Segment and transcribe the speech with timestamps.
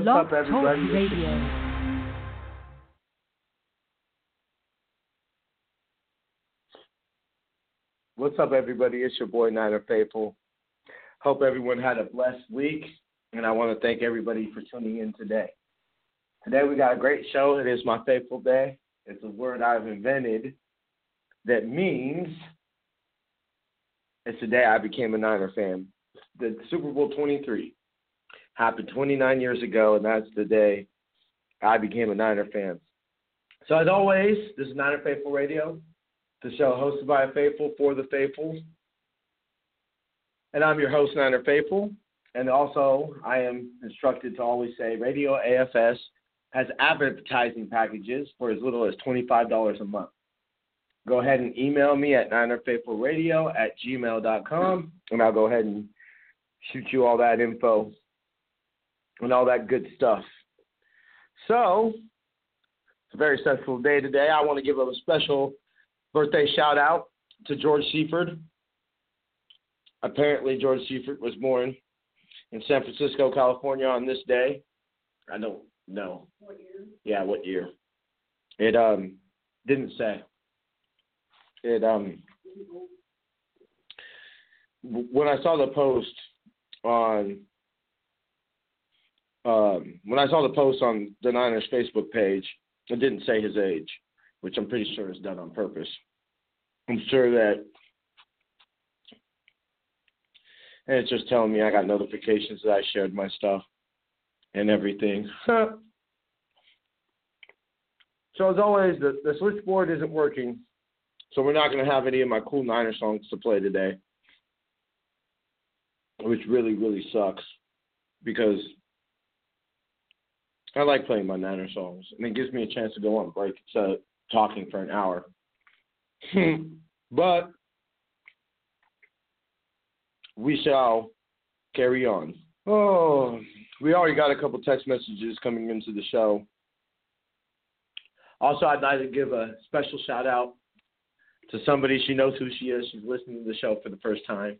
[0.00, 0.80] What's Blog up, everybody?
[0.80, 1.50] Talk Radio.
[8.16, 9.02] What's up, everybody?
[9.02, 10.34] It's your boy Niner Faithful.
[11.18, 12.86] Hope everyone had a blessed week,
[13.34, 15.50] and I want to thank everybody for tuning in today.
[16.44, 17.58] Today we got a great show.
[17.58, 18.78] It is my faithful day.
[19.04, 20.54] It's a word I've invented
[21.44, 22.28] that means
[24.24, 25.88] it's the day I became a Niner fan.
[26.38, 27.74] The Super Bowl 23
[28.60, 30.86] happened 29 years ago, and that's the day
[31.62, 32.78] I became a Niner fan.
[33.66, 35.78] So, as always, this is Niner Faithful Radio,
[36.42, 38.60] the show hosted by a faithful for the faithful.
[40.52, 41.90] And I'm your host, Niner Faithful.
[42.34, 45.96] And also, I am instructed to always say Radio AFS
[46.50, 50.10] has advertising packages for as little as $25 a month.
[51.08, 55.86] Go ahead and email me at ninerfaithfulradio at gmail.com, and I'll go ahead and
[56.72, 57.90] shoot you all that info
[59.20, 60.22] and all that good stuff.
[61.48, 64.28] So, it's a very special day today.
[64.32, 65.52] I want to give a special
[66.12, 67.06] birthday shout out
[67.46, 68.30] to George Seifert.
[70.02, 71.74] Apparently, George Seifert was born
[72.52, 74.62] in San Francisco, California on this day.
[75.32, 76.26] I don't know.
[76.38, 76.86] What year?
[77.04, 77.70] Yeah, what year?
[78.58, 79.14] It um
[79.66, 80.22] didn't say.
[81.62, 82.22] It um
[84.82, 86.14] when I saw the post
[86.84, 87.38] on
[89.44, 92.46] um when I saw the post on the Niners Facebook page,
[92.88, 93.88] it didn't say his age,
[94.40, 95.88] which I'm pretty sure is done on purpose.
[96.88, 97.64] I'm sure that
[100.90, 103.62] and it's just telling me I got notifications that I shared my stuff
[104.54, 105.30] and everything.
[105.46, 105.70] so
[108.50, 110.58] as always, the, the switchboard isn't working,
[111.32, 113.98] so we're not going to have any of my cool Niner songs to play today,
[116.22, 117.44] which really, really sucks
[118.24, 118.58] because
[120.76, 123.30] I like playing my Niner songs, and it gives me a chance to go on
[123.30, 123.98] break instead of
[124.30, 125.26] talking for an hour.
[126.32, 126.74] Hmm.
[127.10, 127.50] but
[130.36, 131.10] we shall
[131.74, 132.34] carry on.
[132.66, 133.40] Oh,
[133.80, 136.44] we already got a couple text messages coming into the show.
[138.40, 140.54] Also, I'd like to give a special shout out
[141.50, 142.02] to somebody.
[142.06, 142.86] She knows who she is.
[142.90, 144.58] She's listening to the show for the first time.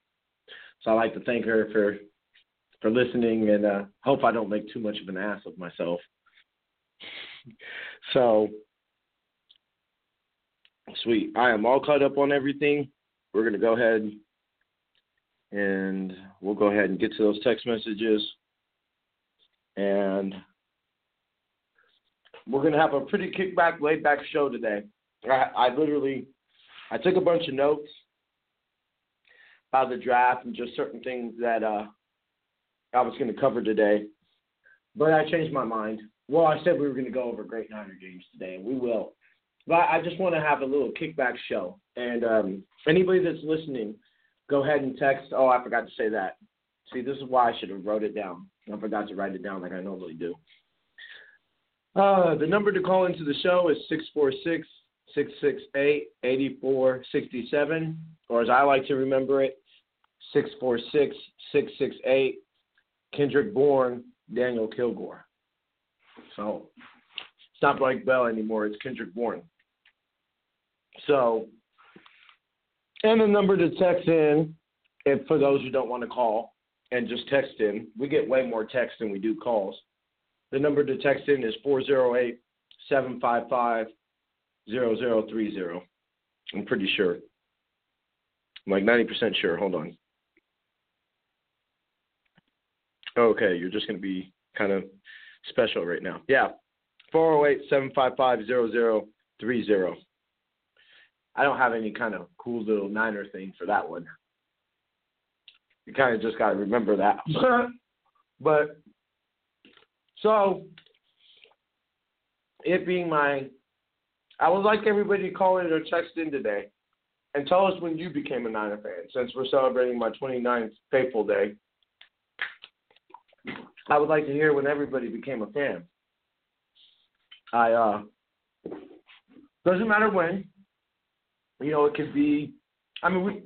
[0.83, 1.99] So I'd like to thank her for
[2.81, 6.01] for listening and uh, hope I don't make too much of an ass of myself.
[8.13, 8.49] So,
[11.03, 11.33] sweet.
[11.37, 12.89] I am all caught up on everything.
[13.33, 14.11] We're going to go ahead
[15.53, 18.23] and we'll go ahead and get to those text messages.
[19.77, 20.35] And
[22.47, 24.85] we're going to have a pretty kickback, laid back show today.
[25.25, 26.27] I, I literally
[26.91, 27.89] I took a bunch of notes
[29.73, 31.87] about the draft and just certain things that uh,
[32.93, 34.07] I was going to cover today.
[34.97, 36.01] But I changed my mind.
[36.29, 38.75] Well, I said we were going to go over great Niner games today, and we
[38.75, 39.13] will.
[39.67, 41.79] But I just want to have a little kickback show.
[41.97, 43.95] And um, anybody that's listening,
[44.49, 45.33] go ahead and text.
[45.33, 46.37] Oh, I forgot to say that.
[46.93, 48.47] See, this is why I should have wrote it down.
[48.73, 50.35] I forgot to write it down like I normally do.
[51.97, 54.67] Uh, the number to call into the show is 646
[55.15, 57.99] 668 8467,
[58.29, 59.59] or as I like to remember it,
[60.33, 61.17] 646
[61.53, 62.39] 668
[63.15, 65.27] Kendrick Bourne, Daniel Kilgore.
[66.37, 69.43] So it's not Blake Bell anymore, it's Kendrick Bourne.
[71.07, 71.47] So,
[73.03, 74.55] and the number to text in,
[75.07, 76.55] if for those who don't want to call
[76.93, 79.77] and just text in, we get way more text than we do calls.
[80.53, 82.39] The number to text in is 408
[82.89, 83.87] 755
[84.69, 85.87] 0030.
[86.55, 87.15] I'm pretty sure.
[88.67, 89.57] I'm like 90% sure.
[89.57, 89.97] Hold on.
[93.19, 94.85] Okay, you're just going to be kind of
[95.49, 96.23] special right now.
[96.29, 96.49] Yeah,
[97.13, 98.41] 408 755
[99.41, 100.07] 0030.
[101.37, 104.07] I don't have any kind of cool little Niner thing for that one.
[105.87, 107.19] You kind of just got to remember that.
[108.41, 108.81] but,
[110.23, 110.65] so,
[112.65, 113.47] it being my,
[114.39, 116.67] I would like everybody to call in or text in today
[117.35, 121.25] and tell us when you became a Niner fan since we're celebrating my 29th Faithful
[121.25, 121.55] Day.
[123.91, 125.83] I would like to hear when everybody became a fan.
[127.53, 128.03] I uh
[129.65, 130.45] doesn't matter when.
[131.61, 132.55] You know, it could be
[133.03, 133.43] I mean we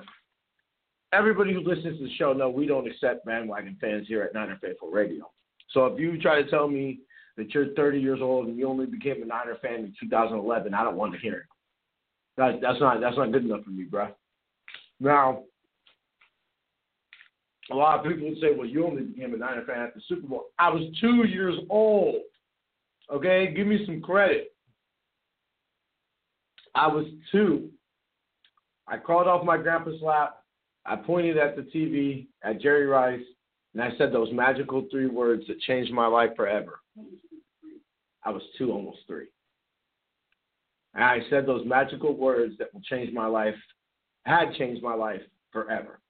[1.12, 4.58] everybody who listens to the show know we don't accept bandwagon fans here at Niner
[4.60, 5.30] Faithful Radio.
[5.70, 7.00] So if you try to tell me
[7.36, 10.84] that you're 30 years old and you only became a Niner fan in 2011, I
[10.84, 11.46] don't want to hear it.
[12.36, 14.08] That, that's not that's not good enough for me, bro.
[15.00, 15.44] Now,
[17.70, 20.02] a lot of people would say, well, you only became a Niner fan at the
[20.06, 20.46] Super Bowl.
[20.58, 22.16] I was two years old.
[23.12, 24.54] Okay, give me some credit.
[26.74, 27.70] I was two.
[28.86, 30.42] I crawled off my grandpa's lap.
[30.84, 33.24] I pointed at the TV at Jerry Rice,
[33.72, 36.80] and I said those magical three words that changed my life forever.
[38.24, 39.28] I was two, almost three.
[40.94, 43.54] And I said those magical words that will change my life,
[44.24, 45.22] had changed my life
[45.52, 46.00] forever.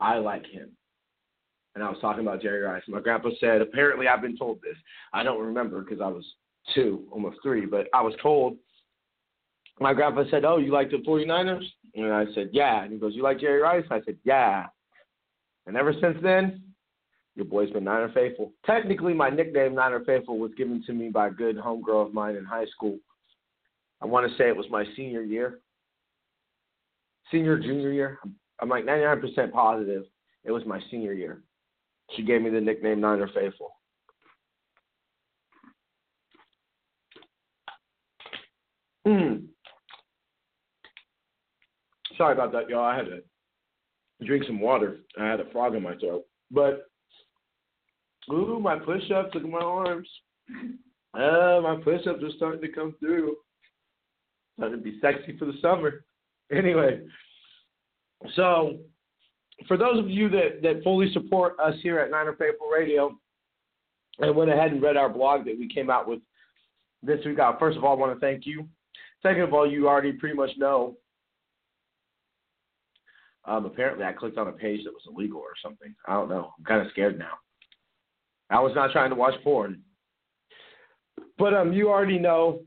[0.00, 0.70] I like him.
[1.74, 2.82] And I was talking about Jerry Rice.
[2.86, 4.76] My grandpa said, apparently I've been told this.
[5.12, 6.24] I don't remember because I was
[6.74, 8.56] two, almost three, but I was told.
[9.80, 11.64] My grandpa said, Oh, you like the 49ers?
[11.94, 12.82] And I said, Yeah.
[12.82, 13.86] And he goes, You like Jerry Rice?
[13.90, 14.66] I said, Yeah.
[15.66, 16.62] And ever since then,
[17.34, 18.52] your boy's been Niner Faithful.
[18.66, 22.36] Technically, my nickname, Niner Faithful, was given to me by a good homegirl of mine
[22.36, 22.98] in high school.
[24.02, 25.60] I want to say it was my senior year.
[27.30, 28.18] Senior, junior year.
[28.60, 30.04] I'm like 99% positive
[30.44, 31.42] it was my senior year.
[32.16, 33.74] She gave me the nickname Niner Faithful.
[39.06, 39.46] Mm.
[42.16, 42.84] Sorry about that, y'all.
[42.84, 43.22] I had to
[44.24, 44.98] drink some water.
[45.18, 46.24] I had a frog in my throat.
[46.50, 46.86] But
[48.32, 49.34] ooh, my push-ups.
[49.34, 50.08] Look at my arms.
[51.14, 53.36] Uh, my push-ups are starting to come through.
[54.58, 56.04] Starting to be sexy for the summer.
[56.52, 57.00] Anyway,
[58.36, 58.78] so
[59.66, 63.18] for those of you that, that fully support us here at Niner Faithful Radio
[64.18, 66.20] and went ahead and read our blog that we came out with
[67.02, 68.68] this week, I first of all want to thank you.
[69.22, 70.96] Second of all, you already pretty much know.
[73.44, 75.94] Um, apparently, I clicked on a page that was illegal or something.
[76.06, 76.52] I don't know.
[76.56, 77.32] I'm kind of scared now.
[78.50, 79.82] I was not trying to watch porn.
[81.38, 82.60] But um, you already know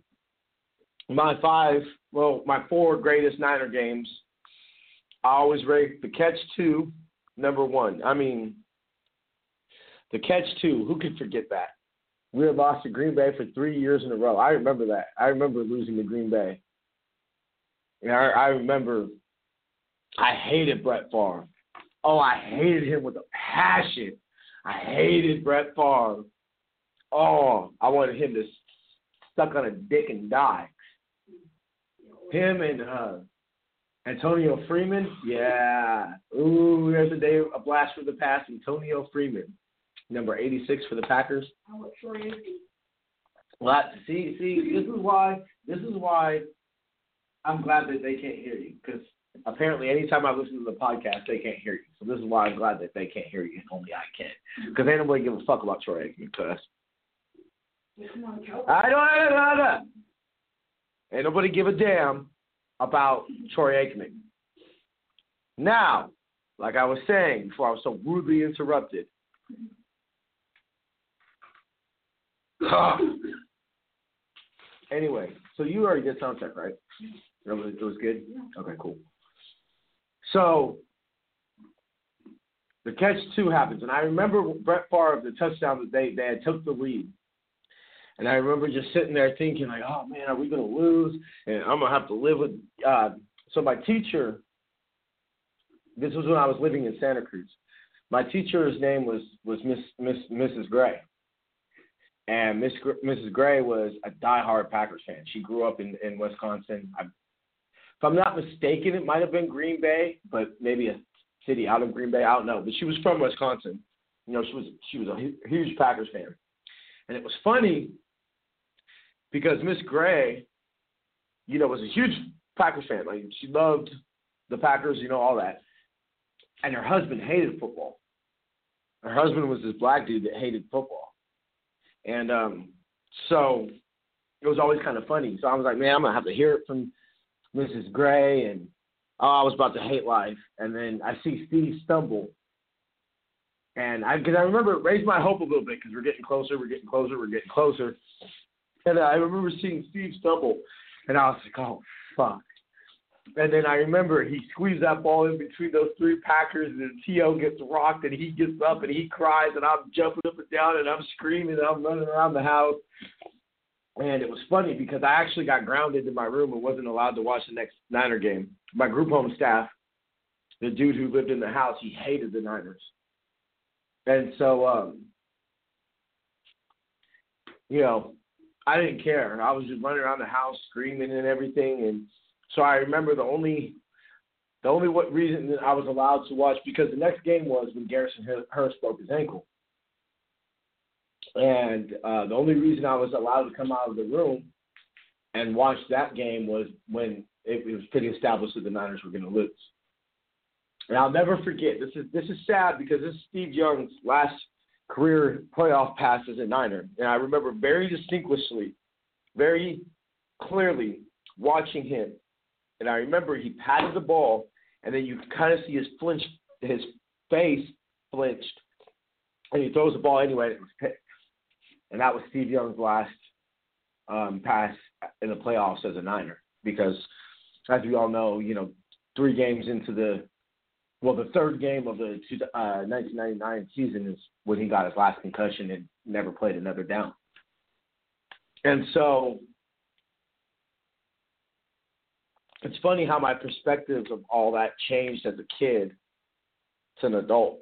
[1.10, 1.82] my five,
[2.12, 4.10] well, my four greatest Niner games
[5.26, 6.92] I always rate the catch two
[7.36, 8.04] number one.
[8.04, 8.54] I mean,
[10.12, 10.86] the catch two.
[10.88, 11.70] Who could forget that?
[12.32, 14.38] We had lost to Green Bay for three years in a row.
[14.38, 15.08] I remember that.
[15.20, 16.60] I remember losing to Green Bay.
[18.04, 19.08] And I, I remember
[20.20, 21.48] I hated Brett Favre.
[22.04, 24.14] Oh, I hated him with a passion.
[24.64, 26.24] I hated Brett Favre.
[27.12, 28.44] Oh, I wanted him to
[29.34, 30.70] stuck on a dick and die.
[32.32, 33.14] Him and uh,
[34.08, 36.14] Antonio Freeman, yeah.
[36.36, 38.50] Ooh, there's a day a blast from the past.
[38.50, 39.52] Antonio Freeman,
[40.10, 41.46] number 86 for the Packers.
[41.68, 41.80] How
[43.60, 45.40] Well, see, see, this is why.
[45.68, 46.42] This is why
[47.46, 49.02] I'm glad that they can't hear you because
[49.48, 51.80] apparently, anytime I listen to the podcast, they can't hear you.
[52.00, 54.30] So this is why I'm glad that they can't hear you only I can.
[54.70, 56.32] Because ain't nobody give a fuck about Troy Aikman.
[56.36, 56.60] Cause
[58.68, 59.90] I don't.
[61.14, 62.30] Ain't nobody give a damn
[62.80, 64.14] about Troy Aikman.
[65.58, 66.10] Now,
[66.58, 69.08] like I was saying before I was so rudely interrupted.
[74.92, 76.74] anyway, so you already did sound check, right?
[77.46, 78.24] It was, it was good?
[78.58, 78.98] Okay, cool.
[80.34, 80.78] So
[82.86, 86.28] the catch two happens, and I remember Brett Favre, of the touchdown that they, they
[86.28, 87.08] had took the lead.
[88.18, 91.20] And I remember just sitting there thinking, like, oh man, are we to lose?
[91.48, 92.52] And I'm to have to live with.
[92.86, 93.10] Uh,
[93.52, 94.42] so my teacher,
[95.98, 97.50] this was when I was living in Santa Cruz.
[98.12, 100.70] My teacher's name was was Miss Miss Mrs.
[100.70, 101.02] Gray,
[102.28, 102.72] and Miss
[103.04, 103.34] Mrs.
[103.34, 105.24] Gray was a diehard Packers fan.
[105.34, 106.94] She grew up in in Wisconsin.
[106.98, 111.00] I, if I'm not mistaken, it might have been Green Bay, but maybe a
[111.46, 112.24] city out of Green Bay.
[112.24, 113.80] I don't know, but she was from Wisconsin.
[114.28, 116.34] You know, she was she was a huge Packers fan,
[117.10, 117.90] and it was funny
[119.36, 120.46] because Miss Gray,
[121.46, 122.14] you know, was a huge
[122.58, 123.06] Packers fan.
[123.06, 123.90] Like she loved
[124.50, 125.62] the Packers, you know, all that.
[126.64, 128.00] And her husband hated football.
[129.04, 131.16] Her husband was this black dude that hated football.
[132.06, 132.70] And um,
[133.28, 133.68] so
[134.42, 135.38] it was always kind of funny.
[135.42, 136.94] So I was like, man, I'm gonna have to hear it from
[137.54, 137.92] Mrs.
[137.92, 138.66] Gray, and
[139.20, 140.38] oh, I was about to hate life.
[140.60, 142.30] And then I see Steve stumble,
[143.76, 146.24] and I because I remember it raised my hope a little bit because we're getting
[146.24, 147.98] closer, we're getting closer, we're getting closer.
[148.86, 150.60] And I remember seeing Steve stumble,
[151.08, 151.82] and I was like, oh,
[152.16, 152.42] fuck.
[153.38, 157.40] And then I remember he squeezed that ball in between those three Packers, and T.O.
[157.40, 160.78] gets rocked, and he gets up and he cries, and I'm jumping up and down,
[160.78, 162.76] and I'm screaming, and I'm running around the house.
[163.98, 167.12] And it was funny because I actually got grounded in my room and wasn't allowed
[167.12, 168.52] to watch the next Niner game.
[168.74, 169.70] My group home staff,
[170.62, 172.82] the dude who lived in the house, he hated the Niners.
[174.06, 175.02] And so, um,
[177.70, 178.14] you know,
[178.68, 179.42] I didn't care.
[179.42, 181.86] I was just running around the house screaming and everything.
[181.88, 182.04] And
[182.56, 183.76] so I remember the only
[184.64, 187.70] The only what reason that I was allowed to watch because the next game was
[187.76, 189.46] when Garrison Hearst broke his ankle,
[191.36, 194.46] and uh, the only reason I was allowed to come out of the room
[195.36, 199.12] and watch that game was when it, it was pretty established that the Niners were
[199.12, 199.52] going to lose.
[200.90, 201.80] And I'll never forget.
[201.80, 204.34] This is this is sad because this is Steve Young's last
[204.96, 208.74] career playoff pass as a Niner, and I remember very distinctly,
[209.36, 209.82] very
[210.42, 211.00] clearly
[211.38, 212.14] watching him.
[212.80, 214.48] And I remember he patted the ball,
[214.84, 216.24] and then you kind of see his flinch,
[216.62, 216.80] his
[217.30, 217.68] face
[218.12, 218.62] flinched,
[219.52, 221.02] and he throws the ball anyway, and it was picked.
[221.92, 223.12] And that was Steve Young's last
[224.08, 224.74] um, pass
[225.22, 226.96] in the playoffs as a Niner, because
[227.70, 228.70] as we all know, you know,
[229.18, 230.24] three games into the
[231.02, 232.20] well, the third game of the
[232.54, 237.14] uh, 1999 season is when he got his last concussion and never played another down.
[238.64, 239.40] And so
[242.64, 245.92] it's funny how my perspectives of all that changed as a kid
[247.02, 247.60] to an adult.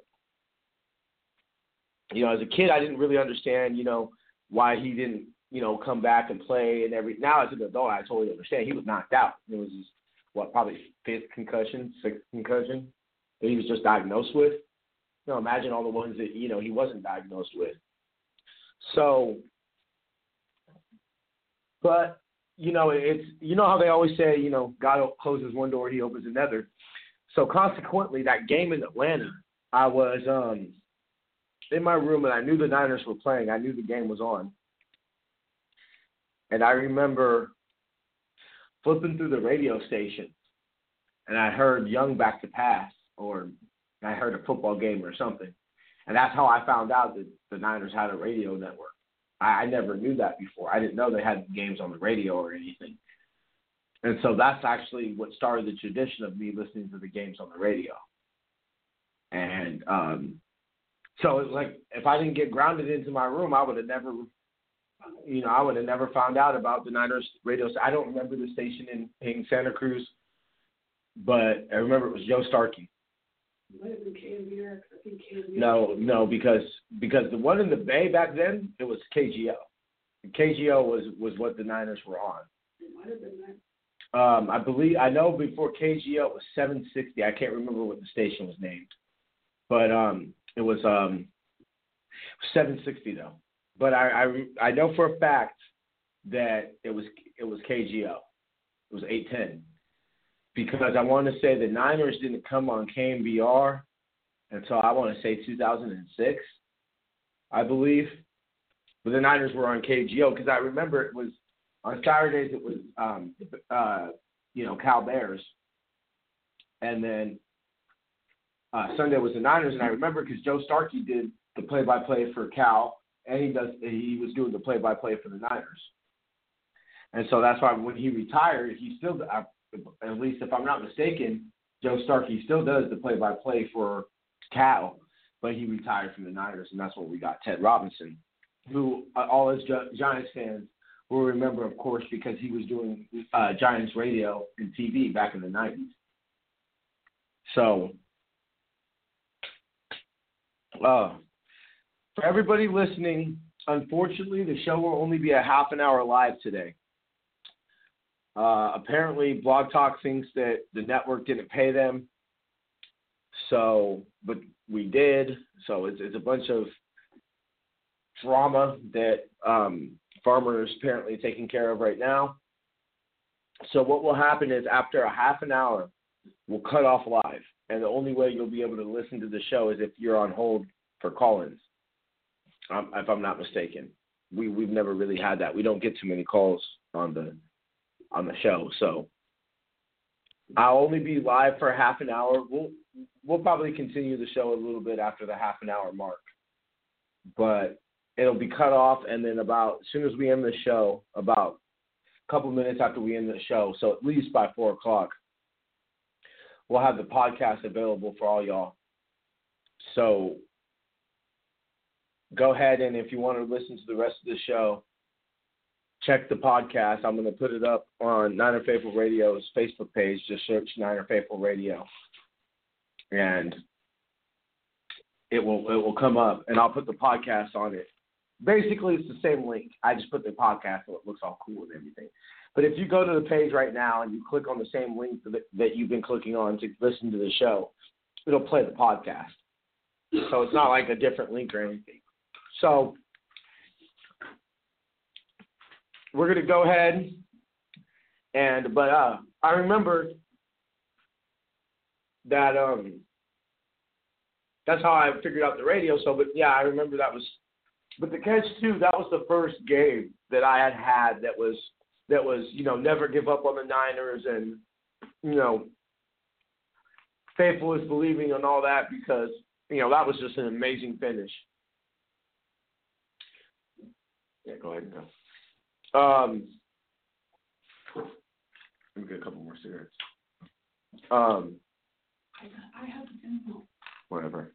[2.12, 4.10] You know, as a kid, I didn't really understand, you know,
[4.48, 7.16] why he didn't, you know, come back and play and every.
[7.18, 8.66] Now as an adult, I totally understand.
[8.66, 9.34] He was knocked out.
[9.50, 9.84] It was his,
[10.32, 12.88] what probably fifth concussion, sixth concussion
[13.44, 14.52] that he was just diagnosed with.
[15.26, 17.74] You know, imagine all the ones that you know he wasn't diagnosed with.
[18.94, 19.36] So,
[21.82, 22.20] but
[22.56, 25.90] you know, it's you know how they always say, you know, God closes one door,
[25.90, 26.68] He opens another.
[27.34, 29.30] So consequently, that game in Atlanta,
[29.74, 30.68] I was um
[31.70, 33.50] in my room and I knew the Niners were playing.
[33.50, 34.52] I knew the game was on,
[36.50, 37.52] and I remember
[38.82, 40.28] flipping through the radio station,
[41.28, 43.48] and I heard Young back to pass, or
[44.02, 45.52] I heard a football game or something.
[46.06, 48.92] And that's how I found out that the Niners had a radio network.
[49.40, 50.74] I, I never knew that before.
[50.74, 52.96] I didn't know they had games on the radio or anything.
[54.02, 57.48] And so that's actually what started the tradition of me listening to the games on
[57.48, 57.94] the radio.
[59.32, 60.34] And um,
[61.22, 64.12] so it's like if I didn't get grounded into my room, I would have never,
[65.26, 67.70] you know, I would have never found out about the Niners radio.
[67.82, 70.06] I don't remember the station in, in Santa Cruz,
[71.24, 72.90] but I remember it was Joe Starkey
[75.50, 76.62] no, no, because
[76.98, 79.54] because the one in the Bay back then it was KGO.
[80.38, 82.40] KGO was was what the Niners were on.
[82.80, 84.18] It might have been that.
[84.18, 87.24] Um, I believe I know before KGO it was 760.
[87.24, 88.86] I can't remember what the station was named,
[89.68, 91.26] but um, it was um,
[92.52, 93.32] 760 though.
[93.78, 94.24] But I,
[94.60, 95.60] I I know for a fact
[96.30, 97.04] that it was
[97.38, 98.16] it was KGO.
[98.90, 99.62] It was 810
[100.54, 103.82] because I want to say the Niners didn't come on KNBR
[104.50, 106.42] until I want to say 2006,
[107.50, 108.08] I believe.
[109.04, 111.28] But the Niners were on KGO because I remember it was
[111.84, 113.34] on Saturdays it was um,
[113.70, 114.08] uh,
[114.54, 115.42] you know Cal Bears,
[116.80, 117.38] and then
[118.72, 122.48] uh, Sunday was the Niners, and I remember because Joe Starkey did the play-by-play for
[122.48, 125.80] Cal, and he does he was doing the play-by-play for the Niners.
[127.12, 129.44] And so that's why when he retired, he still I
[130.02, 131.50] at least if I'm not mistaken,
[131.82, 134.04] Joe Starkey still does the play-by-play for
[134.52, 134.98] Cal,
[135.42, 138.16] but he retired from the Niners, and that's when we got Ted Robinson,
[138.72, 139.60] who uh, all us
[139.96, 140.64] Giants fans
[141.10, 145.40] will remember, of course, because he was doing uh, Giants radio and TV back in
[145.40, 145.88] the 90s.
[147.54, 147.90] So,
[150.84, 151.14] uh,
[152.14, 156.74] for everybody listening, unfortunately, the show will only be a half an hour live today.
[158.36, 162.08] Uh, apparently, Blog Talk thinks that the network didn't pay them.
[163.50, 164.38] So, but
[164.68, 165.36] we did.
[165.66, 166.64] So it's, it's a bunch of
[168.22, 172.36] drama that um, farmer is apparently taking care of right now.
[173.72, 175.90] So what will happen is after a half an hour,
[176.48, 179.40] we'll cut off live, and the only way you'll be able to listen to the
[179.48, 180.66] show is if you're on hold
[181.00, 181.60] for call-ins.
[182.70, 183.88] Um, if I'm not mistaken,
[184.34, 185.54] we we've never really had that.
[185.54, 186.62] We don't get too many calls
[186.94, 187.36] on the
[188.14, 188.70] on the show.
[188.78, 189.08] So
[190.56, 192.44] I'll only be live for half an hour.
[192.48, 192.70] We'll
[193.26, 196.20] we'll probably continue the show a little bit after the half an hour mark,
[197.36, 197.80] but
[198.16, 201.58] it'll be cut off, and then about as soon as we end the show, about
[202.28, 205.10] a couple minutes after we end the show, so at least by four o'clock,
[206.68, 208.76] we'll have the podcast available for all y'all.
[209.94, 210.36] So
[212.34, 214.82] go ahead and if you want to listen to the rest of the show,
[216.06, 217.04] check the podcast.
[217.04, 220.20] I'm going to put it up on Niner Faithful Radio's Facebook page.
[220.28, 221.84] Just search Niner Faithful Radio,
[223.12, 223.54] and
[225.30, 227.86] it will it will come up, and I'll put the podcast on it
[228.42, 229.72] basically it's the same link.
[229.82, 232.08] I just put the podcast so it looks all cool and everything.
[232.54, 234.96] But if you go to the page right now and you click on the same
[234.98, 237.70] link that, that you've been clicking on to listen to the show,
[238.26, 239.32] it'll play the podcast.
[240.30, 242.00] So it's not like a different link or anything.
[242.60, 242.96] So
[246.14, 247.12] we're gonna go ahead
[248.32, 250.12] and but uh I remember
[252.26, 253.00] that um
[254.66, 255.98] that's how I figured out the radio.
[256.04, 257.24] So, but yeah, I remember that was.
[258.00, 261.54] But the catch too, that was the first game that I had had that was
[262.08, 264.56] that was you know never give up on the Niners and
[265.22, 265.66] you know
[267.36, 269.28] faithful is believing and all that because
[269.70, 271.30] you know that was just an amazing finish.
[274.44, 275.02] Yeah, go ahead and go.
[275.94, 276.48] Um,
[277.94, 278.04] let
[278.96, 279.94] me get a couple more cigarettes.
[281.10, 281.54] Um,
[282.40, 283.06] I have
[284.08, 284.52] whatever.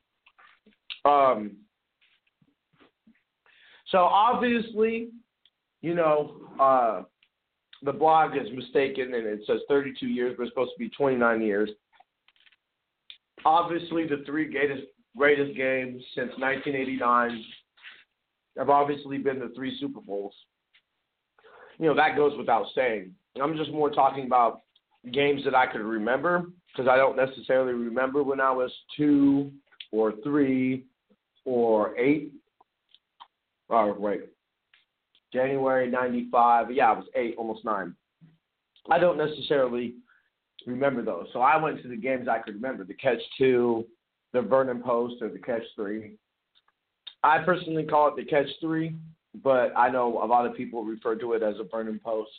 [1.05, 1.57] Um,
[3.89, 5.09] so obviously,
[5.81, 7.03] you know, uh,
[7.83, 11.41] the blog is mistaken and it says 32 years, but it's supposed to be 29
[11.41, 11.69] years.
[13.45, 14.83] Obviously, the three greatest
[15.17, 17.43] greatest games since 1989
[18.57, 20.33] have obviously been the three Super Bowls.
[21.79, 23.13] You know, that goes without saying.
[23.41, 24.61] I'm just more talking about
[25.13, 29.51] games that I could remember because I don't necessarily remember when I was two
[29.91, 30.85] or three
[31.45, 32.33] or eight.
[33.69, 34.21] Oh, wait.
[35.31, 36.71] January 95.
[36.71, 37.95] Yeah, I was eight, almost nine.
[38.89, 39.95] I don't necessarily
[40.65, 41.27] remember those.
[41.33, 43.85] So I went to the games I could remember the catch two,
[44.33, 46.13] the Vernon Post, or the catch three.
[47.23, 48.95] I personally call it the catch three,
[49.43, 52.31] but I know a lot of people refer to it as a Vernon Post.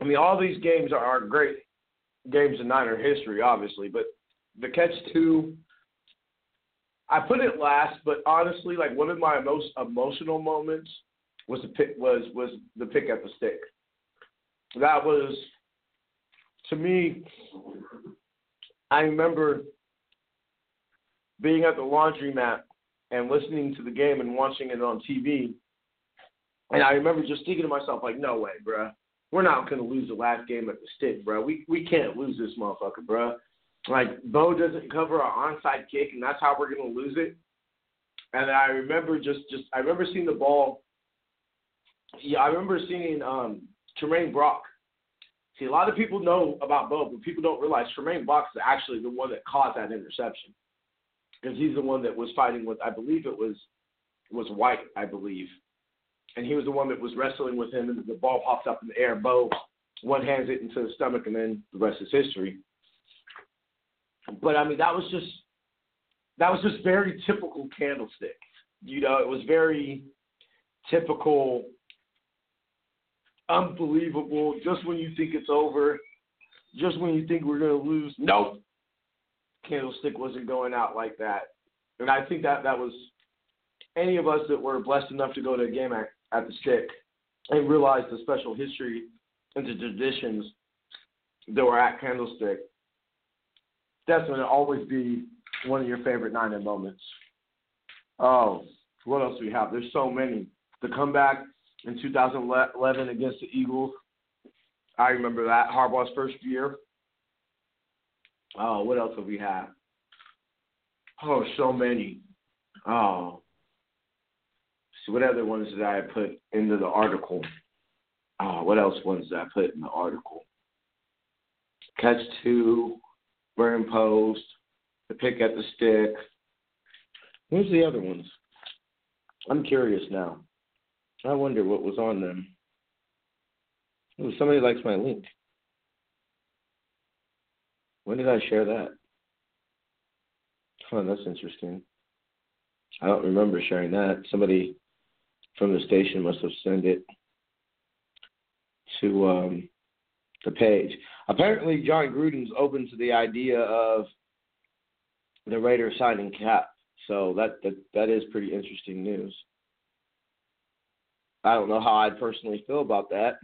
[0.00, 1.58] I mean, all these games are, are great
[2.30, 4.04] games in Niner history, obviously, but
[4.60, 5.56] the catch two,
[7.08, 10.90] I put it last, but honestly, like one of my most emotional moments
[11.48, 13.60] was the pick was was the pick at the stick.
[14.80, 15.34] That was
[16.70, 17.22] to me.
[18.90, 19.62] I remember
[21.40, 22.60] being at the laundromat
[23.10, 25.54] and listening to the game and watching it on TV.
[26.72, 28.92] And I remember just thinking to myself, like, no way, bruh.
[29.32, 31.42] We're not going to lose the last game at the stick, bro.
[31.42, 33.36] We we can't lose this motherfucker, bro.
[33.88, 37.36] Like Bo doesn't cover our onside kick, and that's how we're going to lose it.
[38.34, 40.82] And I remember just just I remember seeing the ball.
[42.22, 43.62] Yeah, I remember seeing um,
[44.00, 44.62] Tramaine Brock.
[45.58, 48.62] See, a lot of people know about Bo, but people don't realize Tramaine Brock is
[48.64, 50.54] actually the one that caused that interception
[51.46, 53.56] because he's the one that was fighting with I believe it was
[54.30, 55.48] was White, I believe
[56.36, 58.80] and he was the one that was wrestling with him, and the ball pops up
[58.82, 59.16] in the air.
[59.16, 59.50] Bo
[60.02, 62.58] one hands it into the stomach, and then the rest is history.
[64.42, 65.26] But I mean, that was just
[66.38, 68.36] that was just very typical candlestick.
[68.84, 70.02] You know, it was very
[70.90, 71.64] typical,
[73.48, 74.54] unbelievable.
[74.62, 75.98] Just when you think it's over,
[76.76, 78.60] just when you think we're gonna lose, nope,
[79.68, 81.42] candlestick wasn't going out like that.
[81.98, 82.92] And I think that that was
[83.96, 86.54] any of us that were blessed enough to go to a game at at the
[86.60, 86.88] stick
[87.50, 89.04] and realize the special history
[89.54, 90.44] and the traditions
[91.54, 92.60] that were at Candlestick,
[94.08, 95.24] that's going to always be
[95.66, 97.00] one of your favorite Niner moments.
[98.18, 98.64] Oh,
[99.04, 99.70] what else do we have?
[99.70, 100.46] There's so many.
[100.82, 101.44] The comeback
[101.84, 103.92] in 2011 against the Eagles.
[104.98, 105.68] I remember that.
[105.68, 106.76] Harbaugh's first year.
[108.58, 109.66] Oh, what else have we had?
[111.22, 112.20] Oh, so many.
[112.86, 113.42] Oh,
[115.06, 117.40] so what other ones did I put into the article?
[118.40, 120.44] Oh, what else ones did I put in the article?
[121.98, 122.96] Catch two,
[123.56, 124.42] Vernon Post,
[125.08, 126.14] the pick at the stick.
[127.50, 128.26] Who's the other ones?
[129.48, 130.40] I'm curious now.
[131.24, 132.48] I wonder what was on them.
[134.20, 135.24] Oh, somebody likes my link.
[138.06, 138.90] When did I share that?
[140.92, 141.82] Oh, that's interesting.
[143.02, 144.22] I don't remember sharing that.
[144.30, 144.76] Somebody
[145.58, 147.02] from the station must have sent it
[149.00, 149.68] to um,
[150.44, 150.96] the page.
[151.26, 154.06] Apparently, Jon Gruden's open to the idea of
[155.48, 156.70] the Raiders signing Kap,
[157.08, 159.34] so that that that is pretty interesting news.
[161.42, 163.38] I don't know how I'd personally feel about that,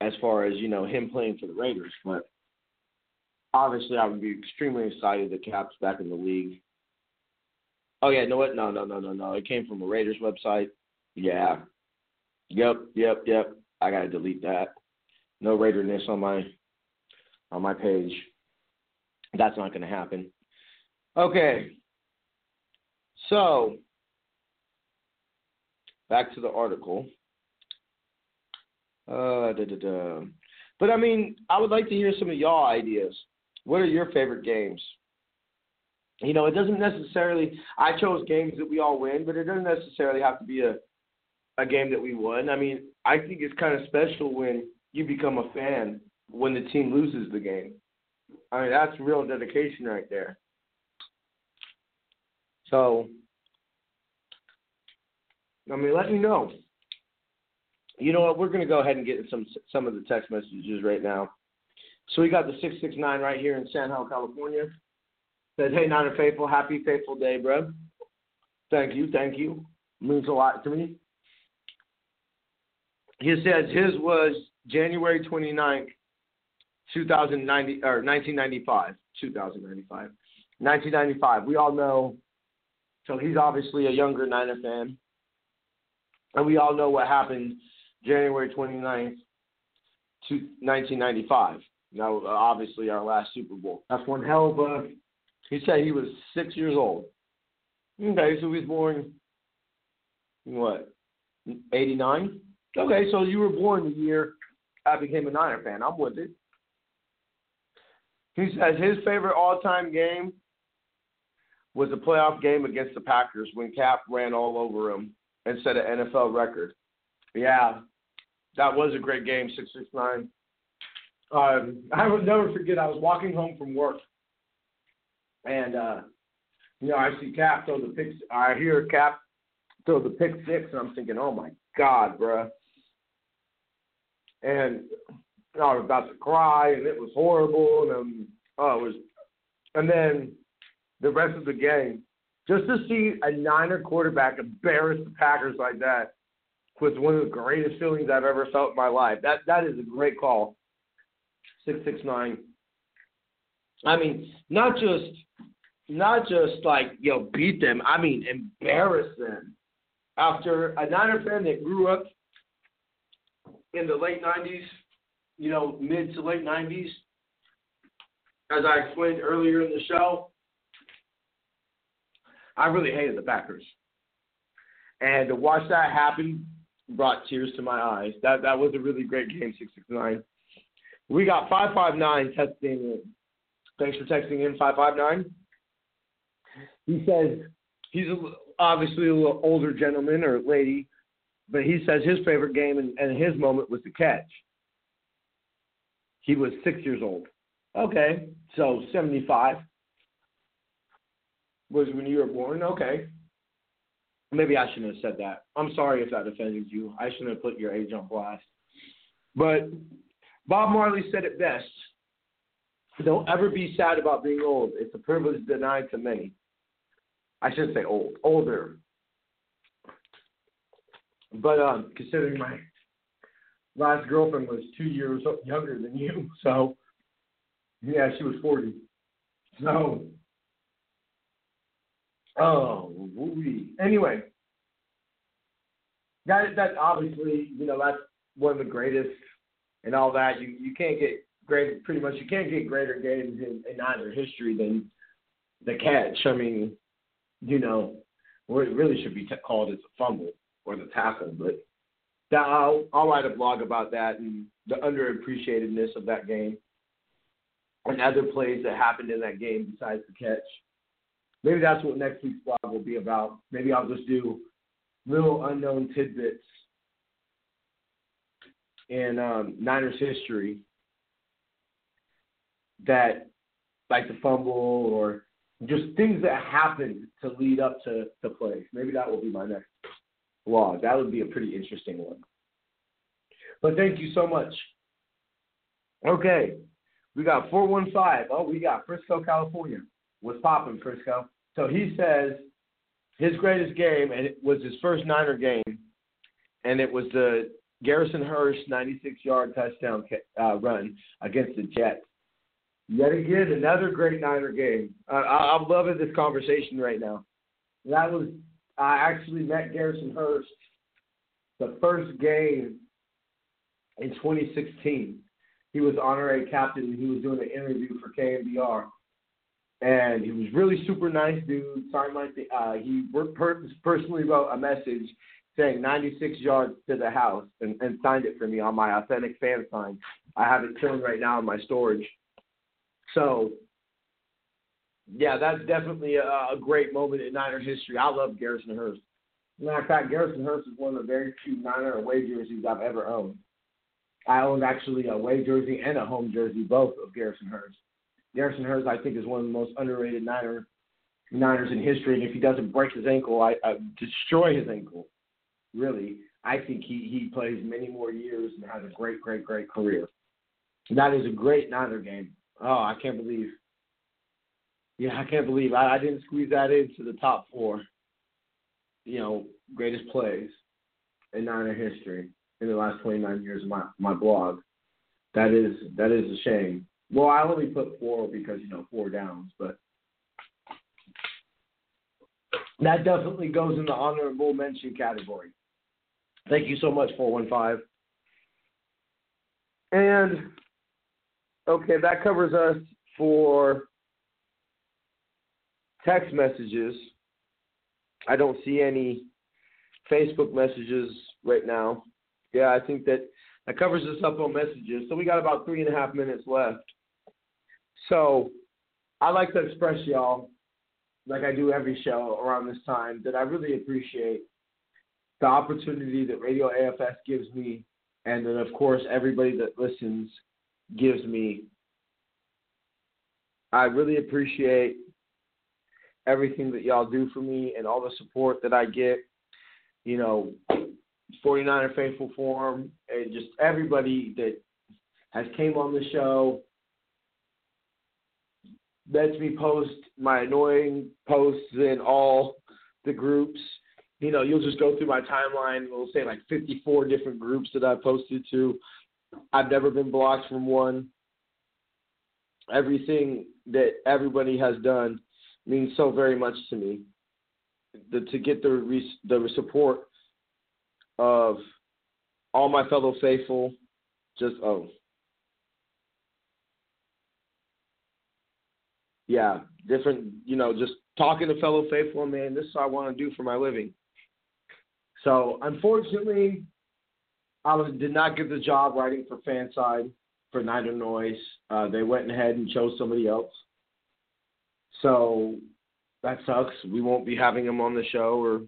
[0.00, 2.30] as far as you know him playing for the Raiders, but
[3.56, 6.60] obviously I would be extremely excited that Kap's back in the league.
[8.02, 8.54] Oh yeah, no what?
[8.54, 9.32] No, no, no, no, no.
[9.32, 10.68] It came from a Raiders website.
[11.14, 11.56] Yeah.
[12.50, 13.56] Yep, yep, yep.
[13.80, 14.68] I gotta delete that.
[15.40, 16.46] No Raiderness on my
[17.50, 18.12] on my page.
[19.36, 20.30] That's not gonna happen.
[21.16, 21.72] Okay.
[23.28, 23.76] So
[26.08, 27.06] back to the article.
[29.08, 30.20] Uh, da, da, da.
[30.78, 33.16] But I mean, I would like to hear some of y'all ideas.
[33.66, 34.80] What are your favorite games?
[36.20, 37.58] You know, it doesn't necessarily.
[37.78, 40.76] I chose games that we all win, but it doesn't necessarily have to be a
[41.58, 42.48] a game that we won.
[42.48, 46.00] I mean, I think it's kind of special when you become a fan
[46.30, 47.72] when the team loses the game.
[48.52, 50.38] I mean, that's real dedication right there.
[52.70, 53.08] So,
[55.72, 56.52] I mean, let me know.
[57.98, 58.38] You know what?
[58.38, 61.30] We're going to go ahead and get some some of the text messages right now.
[62.10, 64.66] So we got the six six nine right here in San Jose, California.
[65.58, 67.72] Says, "Hey, Niner faithful, happy faithful day, bro.
[68.70, 69.64] Thank you, thank you.
[70.00, 70.94] Means a lot to me."
[73.20, 75.88] He says his was January 29th,
[76.92, 80.10] 2090 or 1995, 2095,
[80.58, 81.44] 1995.
[81.44, 82.16] We all know.
[83.06, 84.98] So he's obviously a younger Niner fan,
[86.34, 87.54] and we all know what happened
[88.04, 89.16] January 29th,
[90.28, 91.60] 1995.
[91.92, 93.84] Now, uh, obviously, our last Super Bowl.
[93.88, 94.88] That's one hell of a.
[95.50, 97.04] He said he was six years old.
[98.02, 99.12] Okay, so he was born.
[100.44, 100.92] What?
[101.72, 102.40] 89.
[102.76, 104.32] Okay, so you were born the year
[104.86, 105.82] I became a Niner fan.
[105.82, 106.30] I'm with it.
[108.34, 110.32] He says his favorite all-time game
[111.74, 115.76] was a playoff game against the Packers when Kap ran all over him and set
[115.76, 116.74] an NFL record.
[117.34, 117.80] Yeah,
[118.56, 120.28] that was a great game, six six nine.
[121.32, 122.78] Um, I will never forget.
[122.78, 123.96] I was walking home from work,
[125.44, 126.00] and uh,
[126.80, 128.08] you know I see Kap throw the pick.
[128.30, 129.20] I hear Kap
[129.84, 132.48] throw the pick six, and I'm thinking, oh my god, bruh.
[134.42, 134.82] And
[135.54, 138.94] I was about to cry, and it was horrible, and um, oh, it was.
[139.74, 140.32] And then
[141.00, 142.02] the rest of the game,
[142.48, 146.14] just to see a Niner quarterback embarrass the Packers like that
[146.80, 149.18] was one of the greatest feelings I've ever felt in my life.
[149.22, 150.56] That that is a great call.
[151.66, 152.38] Six six nine.
[153.84, 155.12] I mean, not just
[155.88, 157.82] not just like you know beat them.
[157.84, 159.54] I mean, embarrass them.
[160.16, 162.04] After a Niner fan that grew up
[163.74, 164.64] in the late '90s,
[165.38, 166.88] you know, mid to late '90s,
[168.50, 170.30] as I explained earlier in the show,
[172.56, 173.64] I really hated the Packers.
[175.00, 176.46] And to watch that happen
[176.90, 178.12] brought tears to my eyes.
[178.22, 180.22] That that was a really great game, six six nine.
[181.08, 183.00] We got five five nine texting in.
[183.78, 185.24] Thanks for texting in five five nine.
[186.86, 187.38] He says
[187.90, 188.06] he's
[188.58, 190.86] obviously a little older gentleman or lady,
[191.50, 194.30] but he says his favorite game and, and his moment was the catch.
[196.22, 197.26] He was six years old.
[197.76, 199.58] Okay, so seventy five
[201.70, 202.62] was when you were born.
[202.62, 203.06] Okay,
[204.32, 205.44] Maybe I shouldn't have said that.
[205.56, 206.94] I'm sorry if that offended you.
[206.98, 208.44] I shouldn't have put your age on blast.
[209.36, 209.70] But
[210.48, 211.64] Bob Marley said it best.
[213.04, 214.70] Don't ever be sad about being old.
[214.78, 216.32] It's a privilege denied to many.
[217.42, 218.78] I shouldn't say old, older.
[221.34, 222.58] But um, considering my
[223.76, 226.76] last girlfriend was two years younger than you, so
[227.82, 228.72] yeah, she was 40.
[229.62, 230.06] So
[232.38, 234.22] Oh, woo Anyway,
[236.26, 237.96] that that obviously, you know, that's
[238.36, 239.10] one of the greatest
[239.84, 240.40] and all that.
[240.40, 244.10] You you can't get great pretty much you can't get greater games in, in either
[244.10, 244.90] history than
[245.64, 246.18] the catch.
[246.26, 246.72] I mean,
[247.40, 247.94] you know,
[248.48, 250.32] or it really should be t- called as a fumble
[250.64, 251.64] or the tackle, but
[252.30, 256.58] that, I'll I'll write a blog about that and the underappreciatedness of that game
[257.84, 260.42] and other plays that happened in that game besides the catch
[261.46, 263.38] maybe that's what next week's blog will be about.
[263.52, 264.40] Maybe I'll just do
[265.06, 266.44] little unknown tidbits
[268.88, 270.58] in um, Niners history
[272.86, 273.30] that,
[273.90, 275.24] like the fumble or
[275.64, 278.64] just things that happened to lead up to the plays.
[278.72, 279.66] Maybe that will be my next
[280.46, 280.82] vlog.
[280.82, 282.18] That would be a pretty interesting one.
[283.62, 284.52] But thank you so much.
[286.06, 286.56] Okay,
[287.16, 288.28] we got 415.
[288.30, 289.78] Oh, we got Frisco, California.
[290.20, 291.28] What's popping, Frisco?
[291.54, 292.32] So he says
[293.18, 295.78] his greatest game, and it was his first Niner game,
[296.64, 297.50] and it was the
[297.84, 300.04] Garrison Hearst 96 yard touchdown
[300.40, 302.00] uh, run against the Jets.
[302.88, 304.94] Yet again, another great Niner game.
[305.12, 307.24] Uh, I, I'm loving this conversation right now.
[307.84, 308.28] That was
[308.78, 310.48] I actually met Garrison Hearst
[311.58, 312.76] the first game
[313.98, 315.18] in 2016.
[315.72, 318.86] He was honorary captain and he was doing an interview for KNBR
[319.82, 321.84] and he was really super nice dude.
[321.92, 325.08] Signed my uh, he per- personally wrote a message
[325.58, 329.38] saying 96 yards to the house and, and signed it for me on my authentic
[329.38, 329.98] fan sign.
[330.36, 332.06] I have it chilling right now in my storage.
[333.14, 333.50] So,
[335.10, 337.96] yeah, that's definitely a, a great moment in Niner history.
[337.98, 339.00] I love Garrison Hearst.
[339.58, 342.82] Matter of fact, Garrison Hearst is one of the very few Niner away jerseys I've
[342.82, 343.36] ever owned.
[344.28, 347.76] I owned actually a away jersey and a home jersey, both of Garrison Hearst.
[348.34, 350.66] Garrison Hearst, I think, is one of the most underrated Niner
[351.32, 352.14] Niners in history.
[352.14, 355.06] And if he doesn't break his ankle, I, I destroy his ankle.
[355.76, 359.68] Really, I think he he plays many more years and has a great, great, great
[359.68, 360.08] career.
[360.90, 362.30] That is a great Niner game.
[362.60, 363.50] Oh, I can't believe.
[364.98, 367.82] Yeah, I can't believe I, I didn't squeeze that into the top four.
[369.04, 370.48] You know, greatest plays
[371.34, 374.60] in Niner history in the last 29 years of my my blog.
[375.34, 376.86] That is that is a shame.
[377.12, 379.76] Well, I only put four because you know four downs, but
[382.80, 385.50] that definitely goes in the honorable mention category.
[386.48, 387.82] Thank you so much, 415.
[389.92, 390.50] And
[391.68, 392.76] okay, that covers us
[393.16, 393.84] for
[396.04, 396.94] text messages.
[398.28, 399.24] I don't see any
[400.10, 401.10] Facebook messages
[401.44, 402.04] right now.
[402.52, 403.28] Yeah, I think that
[403.66, 405.04] that covers us up on messages.
[405.08, 406.84] So we got about three and a half minutes left.
[408.08, 408.52] So
[409.20, 410.50] I like to express y'all,
[411.26, 414.42] like I do every show around this time, that I really appreciate
[415.40, 417.84] the opportunity that Radio AFS gives me,
[418.24, 420.30] and then of course everybody that listens
[420.96, 421.64] gives me.
[423.72, 424.96] I really appreciate
[426.26, 429.18] everything that y'all do for me and all the support that I get.
[430.04, 430.52] You know,
[431.44, 434.56] 49er Faithful Forum and just everybody that
[435.30, 436.60] has came on the show
[439.12, 442.56] lets me post my annoying posts in all
[443.04, 443.60] the groups.
[444.20, 445.86] You know, you'll just go through my timeline.
[445.90, 448.78] We'll say like 54 different groups that I've posted to.
[449.52, 451.08] I've never been blocked from one.
[452.72, 455.20] Everything that everybody has done
[455.66, 457.00] means so very much to me.
[458.10, 460.00] The, to get the the support
[461.18, 461.56] of
[462.52, 463.72] all my fellow faithful,
[464.38, 464.88] just oh,
[469.28, 473.16] yeah, different, you know, just talking to fellow faithful, man, this is what I want
[473.16, 473.92] to do for my living.
[475.26, 476.62] So unfortunately,
[477.64, 480.12] I did not get the job writing for FanSided
[480.52, 481.34] for Niner Noise.
[481.68, 483.50] Uh, they went ahead and chose somebody else.
[485.02, 485.56] So
[486.22, 486.74] that sucks.
[486.88, 488.60] We won't be having him on the show or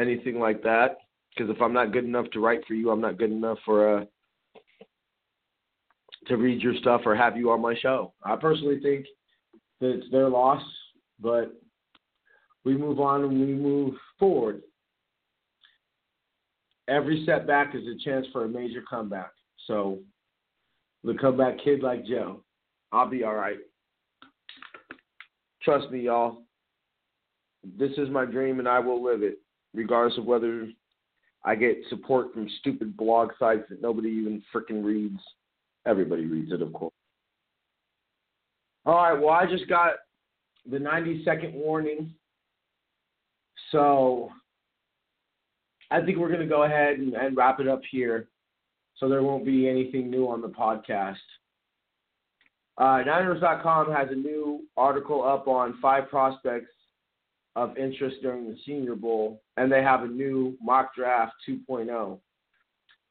[0.00, 0.98] anything like that.
[1.36, 3.98] Because if I'm not good enough to write for you, I'm not good enough for
[3.98, 4.04] uh,
[6.28, 8.12] to read your stuff or have you on my show.
[8.22, 9.06] I personally think
[9.80, 10.62] that it's their loss,
[11.18, 11.52] but
[12.64, 14.62] we move on and we move forward.
[16.88, 19.32] Every setback is a chance for a major comeback.
[19.66, 19.98] So,
[21.04, 22.42] the comeback kid like Joe,
[22.92, 23.58] I'll be all right.
[25.62, 26.42] Trust me, y'all.
[27.78, 29.38] This is my dream and I will live it,
[29.74, 30.68] regardless of whether
[31.44, 35.20] I get support from stupid blog sites that nobody even freaking reads.
[35.86, 36.92] Everybody reads it, of course.
[38.86, 39.92] All right, well, I just got
[40.70, 42.14] the 90 second warning.
[43.72, 44.30] So
[45.90, 48.28] I think we're going to go ahead and, and wrap it up here
[48.96, 51.16] so there won't be anything new on the podcast.
[52.78, 56.70] Uh, Niners.com has a new article up on five prospects
[57.56, 62.18] of interest during the Senior Bowl, and they have a new mock draft 2.0.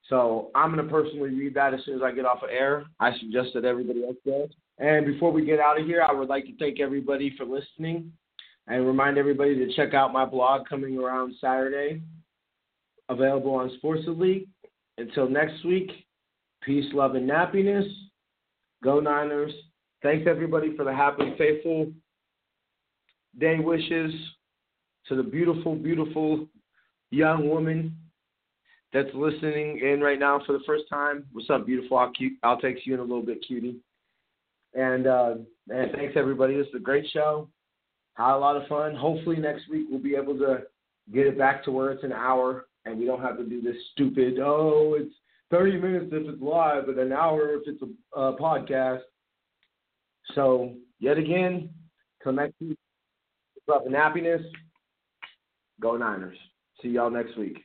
[0.08, 2.86] So I'm going to personally read that as soon as I get off of air.
[3.00, 4.50] I suggest that everybody else does.
[4.80, 8.12] And before we get out of here, I would like to thank everybody for listening
[8.68, 12.02] and remind everybody to check out my blog coming around Saturday,
[13.10, 14.48] available on Sports Elite.
[14.98, 15.91] Until next week,
[16.63, 17.86] peace, love, and happiness.
[18.84, 19.52] Go Niners.
[20.02, 21.91] Thanks everybody for the happy, faithful
[23.38, 24.12] day wishes
[25.08, 26.48] to the beautiful, beautiful
[27.12, 27.95] young woman
[28.93, 31.26] that's listening in right now for the first time.
[31.32, 31.98] What's up, beautiful?
[31.98, 33.78] I'll, cute, I'll text you in a little bit, cutie.
[34.74, 35.36] And uh,
[35.69, 36.56] and thanks everybody.
[36.56, 37.50] This is a great show.
[38.13, 38.95] Had a lot of fun.
[38.95, 40.60] Hopefully next week we'll be able to
[41.12, 43.76] get it back to where it's an hour and we don't have to do this
[43.94, 44.39] stupid.
[44.39, 45.13] Oh, it's
[45.52, 49.02] 30 minutes if it's live, but an hour if it's a, a podcast.
[50.36, 51.70] So yet again,
[52.22, 52.54] connect
[53.68, 54.42] love and happiness.
[55.82, 56.38] Go Niners.
[56.82, 57.58] See y'all next week.